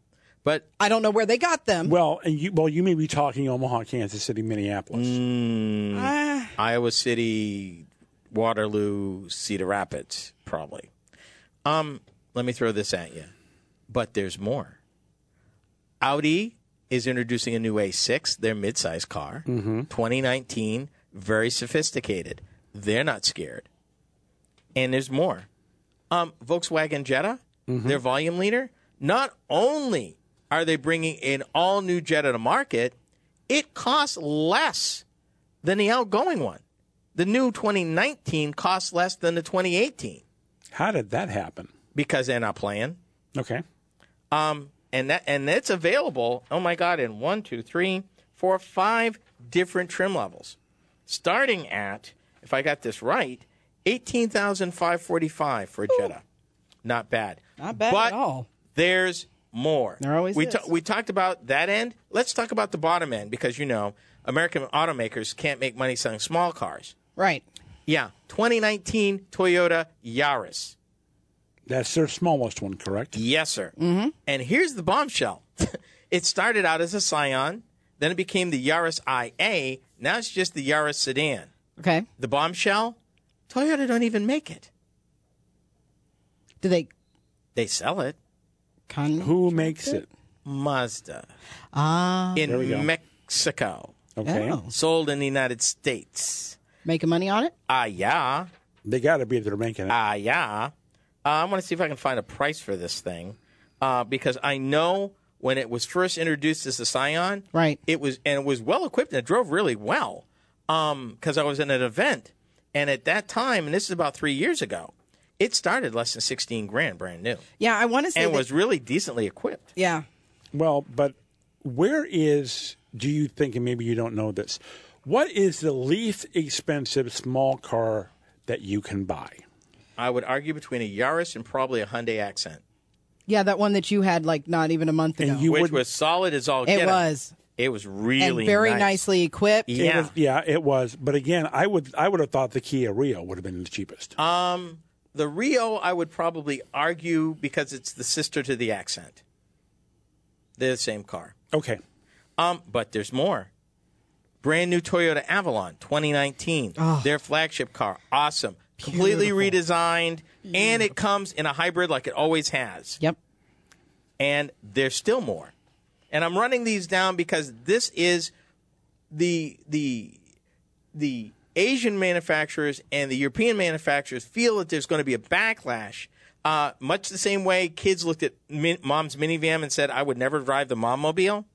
[0.43, 1.89] But I don't know where they got them.
[1.89, 5.07] Well, and you well, you may be talking Omaha, Kansas City, Minneapolis.
[5.97, 7.85] Ah, Iowa City,
[8.31, 10.91] Waterloo, Cedar Rapids, probably.
[11.65, 12.01] Um,
[12.33, 13.23] let me throw this at you.
[13.89, 14.79] But there's more.
[16.01, 16.57] Audi
[16.89, 22.41] is introducing a new A6, their midsize car, 2019, very sophisticated.
[22.73, 23.69] They're not scared.
[24.75, 25.45] And there's more.
[26.09, 30.17] Um, Volkswagen Jetta, their volume leader, not only
[30.51, 32.93] are they bringing an all new Jetta to market,
[33.49, 35.05] it costs less
[35.63, 36.59] than the outgoing one.
[37.15, 40.21] The new 2019 costs less than the 2018
[40.71, 41.69] How did that happen?
[41.95, 42.97] because they're not playing.
[43.37, 43.61] Okay.
[44.31, 46.43] Um, and that and it's available.
[46.49, 46.99] Oh my God!
[46.99, 50.57] In one, two, three, four, five different trim levels,
[51.05, 53.41] starting at if I got this right,
[53.85, 56.21] eighteen thousand five forty five for a Jetta.
[56.83, 57.39] Not bad.
[57.57, 58.47] Not bad but at all.
[58.75, 59.97] There's more.
[60.01, 60.53] There always we is.
[60.53, 61.95] ta- we talked about that end.
[62.09, 63.93] Let's talk about the bottom end because you know
[64.25, 66.95] American automakers can't make money selling small cars.
[67.15, 67.43] Right.
[67.85, 70.75] Yeah, 2019 Toyota Yaris.
[71.67, 73.15] That's their smallest one, correct?
[73.15, 73.73] Yes, sir.
[73.79, 74.09] Mm-hmm.
[74.27, 75.43] And here's the bombshell.
[76.11, 77.63] it started out as a Scion,
[77.99, 79.77] then it became the Yaris IA.
[80.03, 81.43] Now it's just the Yaris sedan.
[81.79, 82.03] Okay.
[82.19, 82.97] The bombshell?
[83.49, 84.69] Toyota don't even make it.
[86.61, 86.89] Do they
[87.55, 88.17] They sell it.
[88.89, 90.09] con- Who makes it?
[90.45, 91.25] Mazda
[91.73, 92.81] Ah, in we go.
[92.83, 93.93] Mexico.
[94.17, 94.49] Okay.
[94.51, 94.65] Oh.
[94.69, 96.57] Sold in the United States.
[96.83, 97.53] making money on it?
[97.69, 98.47] Ah, yeah.
[98.83, 99.91] They got to be there making it.
[99.91, 100.71] Ah, yeah.
[101.25, 103.37] Uh, I want to see if I can find a price for this thing
[103.81, 105.13] uh, because I know
[105.43, 107.79] when it was first introduced as the Scion, Right.
[107.85, 110.25] It was and it was well equipped and it drove really well.
[110.69, 112.31] Um, because I was in an event,
[112.73, 114.93] and at that time, and this is about three years ago,
[115.39, 118.37] it started less than sixteen grand, brand new, Yeah, I want to say and that-
[118.37, 119.73] was really decently equipped.
[119.75, 120.03] Yeah.
[120.53, 121.13] Well, but
[121.63, 124.59] where is, do you think, and maybe you don't know this,
[125.03, 128.11] what is the least expensive small car
[128.45, 129.29] that you can buy?
[129.97, 132.61] I would argue between a Yaris and probably a Hyundai Accent,
[133.25, 135.31] Yeah, that one that you had like not even a month ago.
[135.31, 136.87] And you which wouldn't- was solid as all it get out.
[137.09, 137.33] was.
[137.57, 138.79] It was really And very nice.
[138.79, 139.69] nicely equipped.
[139.69, 139.83] Yeah.
[139.99, 140.95] It was, yeah, it was.
[140.95, 143.69] But again, I would I would have thought the Kia Rio would have been the
[143.69, 144.19] cheapest.
[144.19, 144.79] Um,
[145.13, 149.21] the Rio, I would probably argue because it's the sister to the Accent.
[150.57, 151.35] They're the same car.
[151.53, 151.79] okay.
[152.37, 153.51] Um, but there's more.
[154.41, 156.73] Brand new Toyota Avalon 2019.
[157.03, 157.99] Their flagship car.
[158.11, 158.55] Awesome.
[158.77, 160.19] Completely redesigned.
[160.53, 162.97] And it comes in a hybrid like it always has.
[163.01, 163.17] Yep.
[164.19, 165.53] And there's still more.
[166.11, 168.31] And I'm running these down because this is
[169.11, 170.13] the the
[170.93, 176.07] the Asian manufacturers and the European manufacturers feel that there's going to be a backlash.
[176.45, 180.17] Uh, much the same way kids looked at min- mom's minivan and said, "I would
[180.17, 181.45] never drive the mom mobile."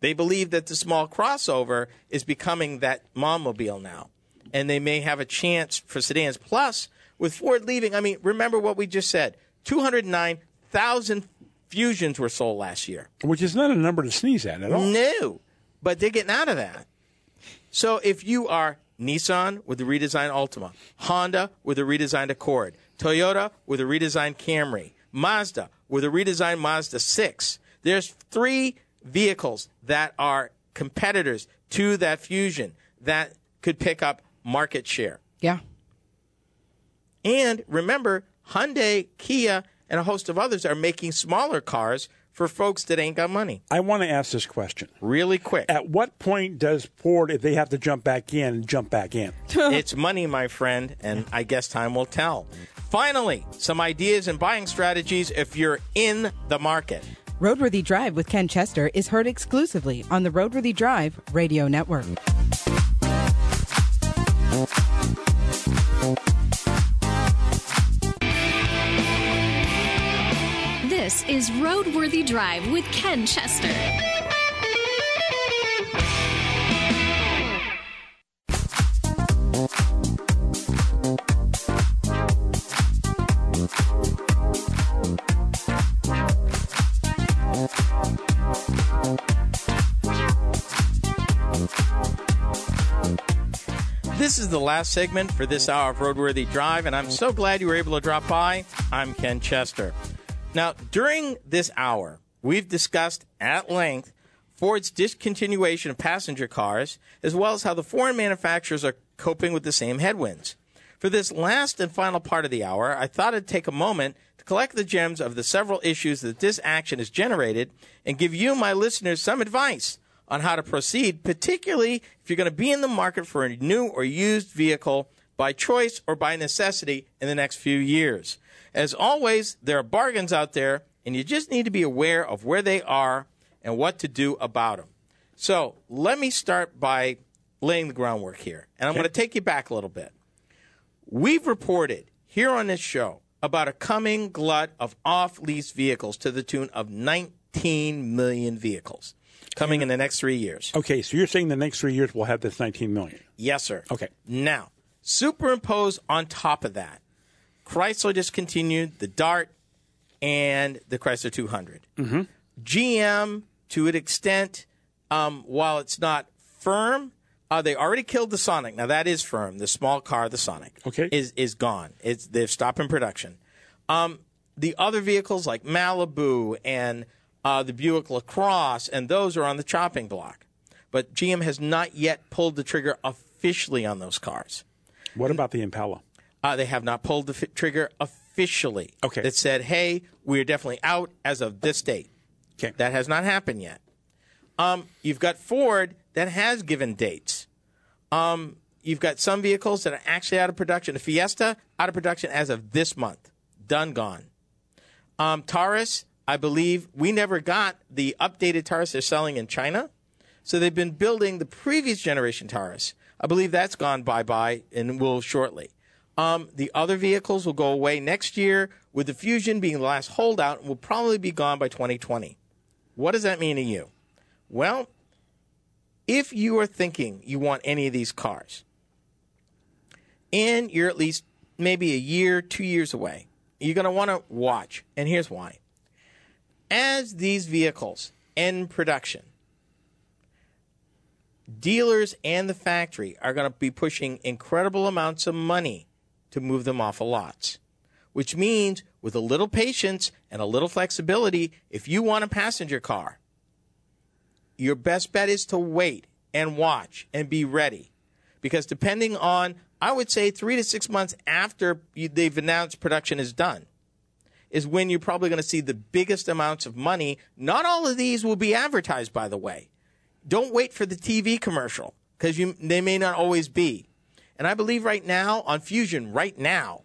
[0.00, 4.08] They believe that the small crossover is becoming that mom mobile now,
[4.52, 6.36] and they may have a chance for sedans.
[6.36, 10.38] Plus, with Ford leaving, I mean, remember what we just said: two hundred nine
[10.70, 11.28] thousand
[11.68, 13.08] Fusions were sold last year.
[13.22, 14.80] Which is not a number to sneeze at at all.
[14.80, 15.40] No,
[15.80, 16.86] but they're getting out of that.
[17.70, 23.52] So if you are Nissan with the redesigned Altima, Honda with a redesigned Accord, Toyota
[23.66, 30.50] with a redesigned Camry, Mazda with a redesigned Mazda 6, there's three vehicles that are
[30.74, 35.20] competitors to that Fusion that could pick up market share.
[35.40, 35.60] Yeah.
[37.24, 42.84] And remember, Hyundai, Kia, and a host of others are making smaller cars for folks
[42.84, 43.62] that ain't got money.
[43.70, 44.88] I want to ask this question.
[45.00, 45.66] Really quick.
[45.68, 49.32] At what point does Ford, if they have to jump back in, jump back in?
[49.48, 52.46] it's money, my friend, and I guess time will tell.
[52.88, 57.04] Finally, some ideas and buying strategies if you're in the market.
[57.40, 62.06] Roadworthy Drive with Ken Chester is heard exclusively on the Roadworthy Drive Radio Network.
[70.88, 73.68] This is Roadworthy Drive with Ken Chester.
[94.50, 97.68] Is the last segment for this hour of Roadworthy Drive, and I'm so glad you
[97.68, 98.64] were able to drop by.
[98.90, 99.94] I'm Ken Chester.
[100.54, 104.12] Now, during this hour, we've discussed at length
[104.52, 109.62] Ford's discontinuation of passenger cars, as well as how the foreign manufacturers are coping with
[109.62, 110.56] the same headwinds.
[110.98, 114.16] For this last and final part of the hour, I thought I'd take a moment
[114.38, 117.70] to collect the gems of the several issues that this action has generated
[118.04, 122.48] and give you, my listeners, some advice on how to proceed, particularly if you're going
[122.48, 126.36] to be in the market for a new or used vehicle by choice or by
[126.36, 128.38] necessity in the next few years.
[128.72, 132.44] As always, there are bargains out there, and you just need to be aware of
[132.44, 133.26] where they are
[133.62, 134.88] and what to do about them.
[135.34, 137.16] So let me start by
[137.60, 140.12] laying the groundwork here, and I'm going to take you back a little bit.
[141.06, 146.30] We've reported here on this show about a coming glut of off lease vehicles to
[146.30, 149.14] the tune of 19 million vehicles.
[149.56, 150.72] Coming in the next three years.
[150.74, 153.20] Okay, so you're saying the next three years we'll have this 19 million.
[153.36, 153.84] Yes, sir.
[153.90, 154.08] Okay.
[154.26, 154.70] Now,
[155.02, 157.00] superimpose on top of that,
[157.66, 159.50] Chrysler discontinued the Dart
[160.22, 161.86] and the Chrysler 200.
[161.96, 162.22] Mm-hmm.
[162.62, 164.66] GM, to an extent,
[165.10, 166.26] um, while it's not
[166.58, 167.12] firm,
[167.50, 168.76] uh, they already killed the Sonic.
[168.76, 169.58] Now that is firm.
[169.58, 171.08] The small car, the Sonic, Okay.
[171.10, 171.94] is is gone.
[172.00, 173.38] It's they've stopped in production.
[173.88, 174.20] Um,
[174.56, 177.06] the other vehicles like Malibu and
[177.44, 180.46] uh, the Buick LaCrosse, and those are on the chopping block.
[180.90, 184.64] But GM has not yet pulled the trigger officially on those cars.
[185.14, 186.02] What about the Impala?
[186.42, 188.90] Uh, they have not pulled the fi- trigger officially.
[189.04, 189.22] Okay.
[189.22, 192.08] That said, hey, we're definitely out as of this date.
[192.58, 192.72] Okay.
[192.76, 193.80] That has not happened yet.
[194.58, 197.46] Um, you've got Ford that has given dates.
[198.12, 200.94] Um, you've got some vehicles that are actually out of production.
[200.94, 203.30] The Fiesta out of production as of this month.
[203.66, 204.24] Done, gone.
[205.18, 209.90] Um, Taurus, I believe we never got the updated Taurus they're selling in China.
[210.44, 212.94] So they've been building the previous generation Taurus.
[213.20, 215.70] I believe that's gone bye bye and will shortly.
[216.16, 220.12] Um, the other vehicles will go away next year, with the Fusion being the last
[220.12, 222.38] holdout and will probably be gone by 2020.
[222.94, 223.90] What does that mean to you?
[224.48, 224.88] Well,
[226.06, 228.62] if you are thinking you want any of these cars,
[230.32, 231.24] and you're at least
[231.58, 233.26] maybe a year, two years away,
[233.58, 234.84] you're going to want to watch.
[234.96, 235.58] And here's why.
[236.70, 239.22] As these vehicles end production,
[241.58, 245.88] dealers and the factory are going to be pushing incredible amounts of money
[246.30, 247.58] to move them off of lots.
[248.12, 252.80] Which means, with a little patience and a little flexibility, if you want a passenger
[252.80, 253.18] car,
[254.58, 257.92] your best bet is to wait and watch and be ready.
[258.40, 263.32] Because depending on, I would say three to six months after they've announced production is
[263.32, 263.66] done,
[264.50, 267.18] is when you're probably going to see the biggest amounts of money.
[267.36, 269.68] Not all of these will be advertised, by the way.
[270.26, 273.86] Don't wait for the TV commercial because they may not always be.
[274.36, 276.82] And I believe right now on Fusion, right now,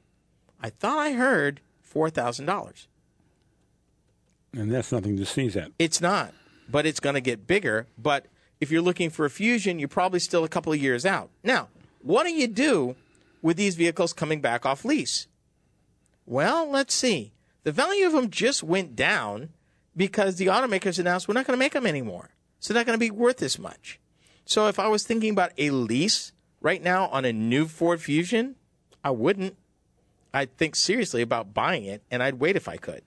[0.62, 2.88] I thought I heard four thousand dollars.
[4.54, 5.72] And that's nothing to sneeze at.
[5.78, 6.34] It's not,
[6.70, 7.88] but it's going to get bigger.
[7.98, 8.28] But
[8.62, 11.30] if you're looking for a Fusion, you're probably still a couple of years out.
[11.44, 11.68] Now,
[12.02, 12.96] what do you do
[13.42, 15.28] with these vehicles coming back off lease?
[16.26, 17.34] Well, let's see.
[17.66, 19.50] The value of them just went down
[19.98, 22.30] because the automakers announced we're not going to make them anymore.
[22.60, 24.00] So they're not going to be worth as much.
[24.46, 28.56] So if I was thinking about a lease right now on a new Ford Fusion,
[29.04, 29.58] I wouldn't.
[30.32, 33.02] I'd think seriously about buying it and I'd wait if I could.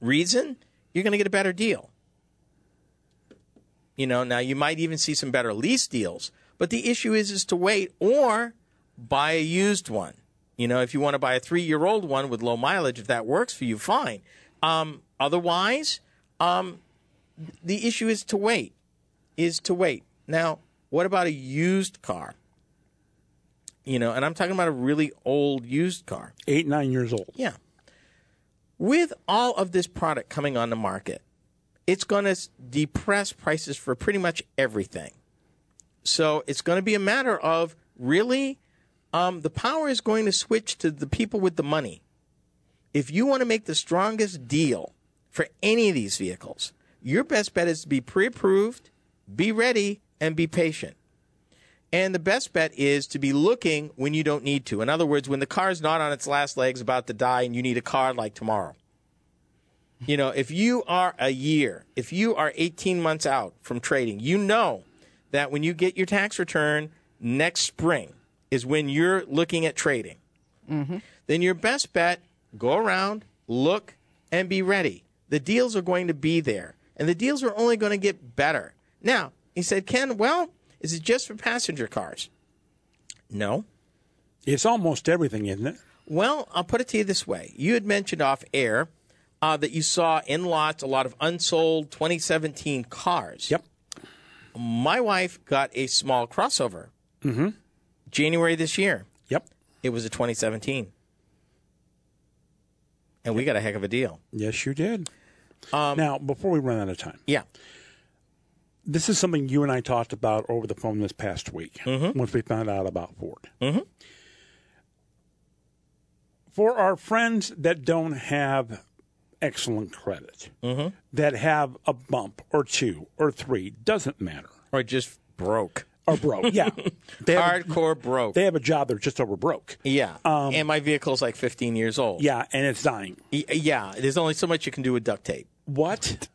[0.00, 0.56] Reason?
[0.94, 1.90] You're going to get a better deal.
[3.94, 7.30] You know, now you might even see some better lease deals, but the issue is
[7.30, 8.54] is to wait or
[8.96, 10.14] buy a used one.
[10.56, 12.98] You know, if you want to buy a three year old one with low mileage,
[12.98, 14.22] if that works for you, fine.
[14.62, 16.00] Um, otherwise,
[16.40, 16.80] um,
[17.62, 18.72] the issue is to wait.
[19.36, 20.02] Is to wait.
[20.26, 22.34] Now, what about a used car?
[23.84, 26.32] You know, and I'm talking about a really old used car.
[26.48, 27.30] Eight, nine years old.
[27.34, 27.52] Yeah.
[28.78, 31.22] With all of this product coming on the market,
[31.86, 32.36] it's going to
[32.68, 35.12] depress prices for pretty much everything.
[36.02, 38.58] So it's going to be a matter of really,
[39.16, 42.02] um, the power is going to switch to the people with the money.
[42.92, 44.92] If you want to make the strongest deal
[45.30, 48.90] for any of these vehicles, your best bet is to be pre approved,
[49.34, 50.96] be ready, and be patient.
[51.92, 54.82] And the best bet is to be looking when you don't need to.
[54.82, 57.56] In other words, when the car's not on its last legs, about to die, and
[57.56, 58.74] you need a car like tomorrow.
[60.04, 64.20] You know, if you are a year, if you are 18 months out from trading,
[64.20, 64.82] you know
[65.30, 68.12] that when you get your tax return next spring
[68.50, 70.16] is when you're looking at trading.
[70.68, 72.20] Then your best bet,
[72.58, 73.96] go around, look,
[74.32, 75.04] and be ready.
[75.28, 78.36] The deals are going to be there, and the deals are only going to get
[78.36, 78.74] better.
[79.02, 80.50] Now, he said, Ken, well,
[80.80, 82.30] is it just for passenger cars?
[83.30, 83.64] No.
[84.44, 85.76] It's almost everything, isn't it?
[86.06, 87.52] Well, I'll put it to you this way.
[87.56, 88.88] You had mentioned off air
[89.42, 93.50] uh, that you saw in lots a lot of unsold 2017 cars.
[93.50, 93.64] Yep.
[94.56, 96.88] My wife got a small crossover.
[97.24, 97.48] Mm-hmm.
[98.10, 99.04] January this year.
[99.28, 99.48] Yep.
[99.82, 100.92] It was a 2017.
[103.24, 104.20] And we got a heck of a deal.
[104.32, 105.10] Yes, you did.
[105.72, 107.42] Um, now, before we run out of time, Yeah.
[108.84, 112.16] this is something you and I talked about over the phone this past week mm-hmm.
[112.16, 113.50] once we found out about Ford.
[113.60, 113.80] Mm-hmm.
[116.52, 118.84] For our friends that don't have
[119.42, 120.94] excellent credit, mm-hmm.
[121.12, 125.86] that have a bump or two or three, doesn't matter, Or just broke.
[126.06, 126.70] Or broke, yeah,
[127.24, 128.34] they have, a, Hardcore broke.
[128.34, 130.16] they have a job they're just over broke, yeah.
[130.24, 132.22] Um, and my vehicle's like 15 years old.
[132.22, 133.16] yeah, and it's dying.
[133.32, 133.92] Y- Yeah.
[133.98, 135.48] There's only so much you can do with duct tape.
[135.64, 136.28] What?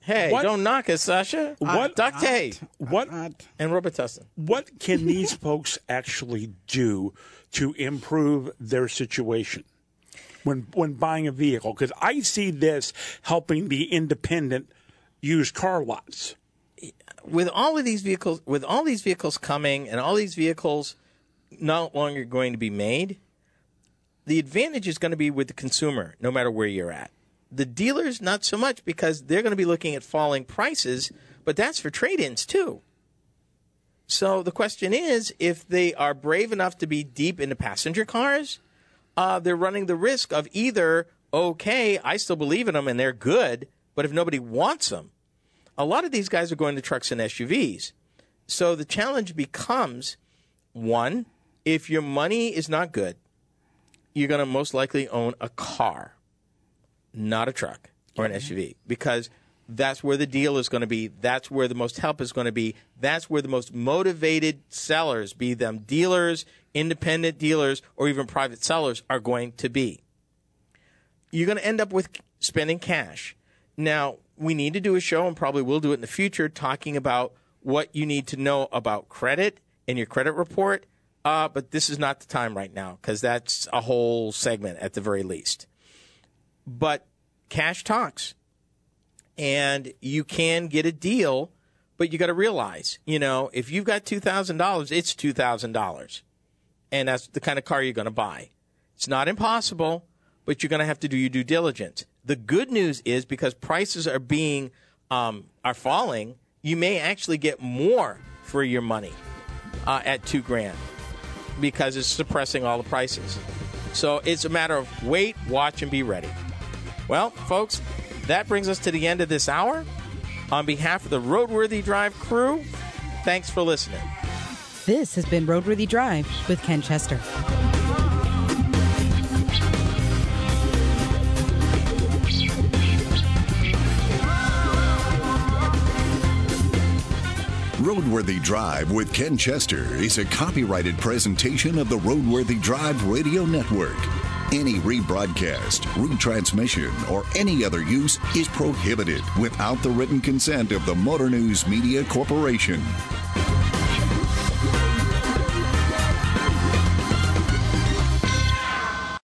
[0.00, 1.56] Hey, What- don't knock us, Sasha.
[1.58, 4.24] What- duct tape What and Robert Robitussin.
[4.36, 7.12] what can these folks actually do
[7.52, 9.64] to improve their situation
[10.44, 11.72] when when buying a vehicle?
[11.72, 12.92] Because I see this
[13.22, 14.70] helping the independent
[15.20, 16.34] used car lots.
[17.24, 20.96] With all of these vehicles, with all these vehicles coming and all these vehicles
[21.60, 23.18] not longer going to be made,
[24.26, 27.10] the advantage is going to be with the consumer, no matter where you're at.
[27.50, 31.12] The dealers, not so much because they're going to be looking at falling prices,
[31.44, 32.80] but that's for trade ins too.
[34.06, 38.58] So the question is if they are brave enough to be deep into passenger cars,
[39.16, 43.12] uh, they're running the risk of either, okay, I still believe in them and they're
[43.12, 45.10] good, but if nobody wants them,
[45.76, 47.92] a lot of these guys are going to trucks and SUVs.
[48.46, 50.16] So the challenge becomes
[50.72, 51.26] one,
[51.64, 53.16] if your money is not good,
[54.14, 56.14] you're going to most likely own a car,
[57.14, 59.30] not a truck or an SUV, because
[59.68, 61.08] that's where the deal is going to be.
[61.08, 62.74] That's where the most help is going to be.
[63.00, 66.44] That's where the most motivated sellers, be them dealers,
[66.74, 70.02] independent dealers, or even private sellers, are going to be
[71.32, 72.08] you're going to end up with
[72.38, 73.34] spending cash.
[73.76, 76.48] Now, we need to do a show, and probably will do it in the future,
[76.48, 80.86] talking about what you need to know about credit and your credit report.
[81.24, 84.94] Uh, but this is not the time right now because that's a whole segment at
[84.94, 85.68] the very least.
[86.66, 87.06] But
[87.48, 88.34] cash talks,
[89.38, 91.52] and you can get a deal,
[91.96, 95.32] but you got to realize, you know, if you've got two thousand dollars, it's two
[95.32, 96.24] thousand dollars,
[96.90, 98.50] and that's the kind of car you're going to buy.
[98.96, 100.06] It's not impossible,
[100.44, 102.04] but you're going to have to do your due diligence.
[102.24, 104.70] The good news is because prices are being
[105.10, 109.12] um, are falling, you may actually get more for your money
[109.86, 110.78] uh, at two grand
[111.60, 113.38] because it's suppressing all the prices.
[113.92, 116.30] So it's a matter of wait, watch, and be ready.
[117.08, 117.82] Well, folks,
[118.26, 119.84] that brings us to the end of this hour.
[120.50, 122.62] On behalf of the Roadworthy Drive crew,
[123.24, 124.00] thanks for listening.
[124.86, 127.20] This has been Roadworthy Drive with Ken Chester.
[137.82, 143.96] Roadworthy Drive with Ken Chester is a copyrighted presentation of the Roadworthy Drive Radio Network.
[144.52, 150.94] Any rebroadcast, retransmission, or any other use is prohibited without the written consent of the
[150.94, 152.80] Motor News Media Corporation.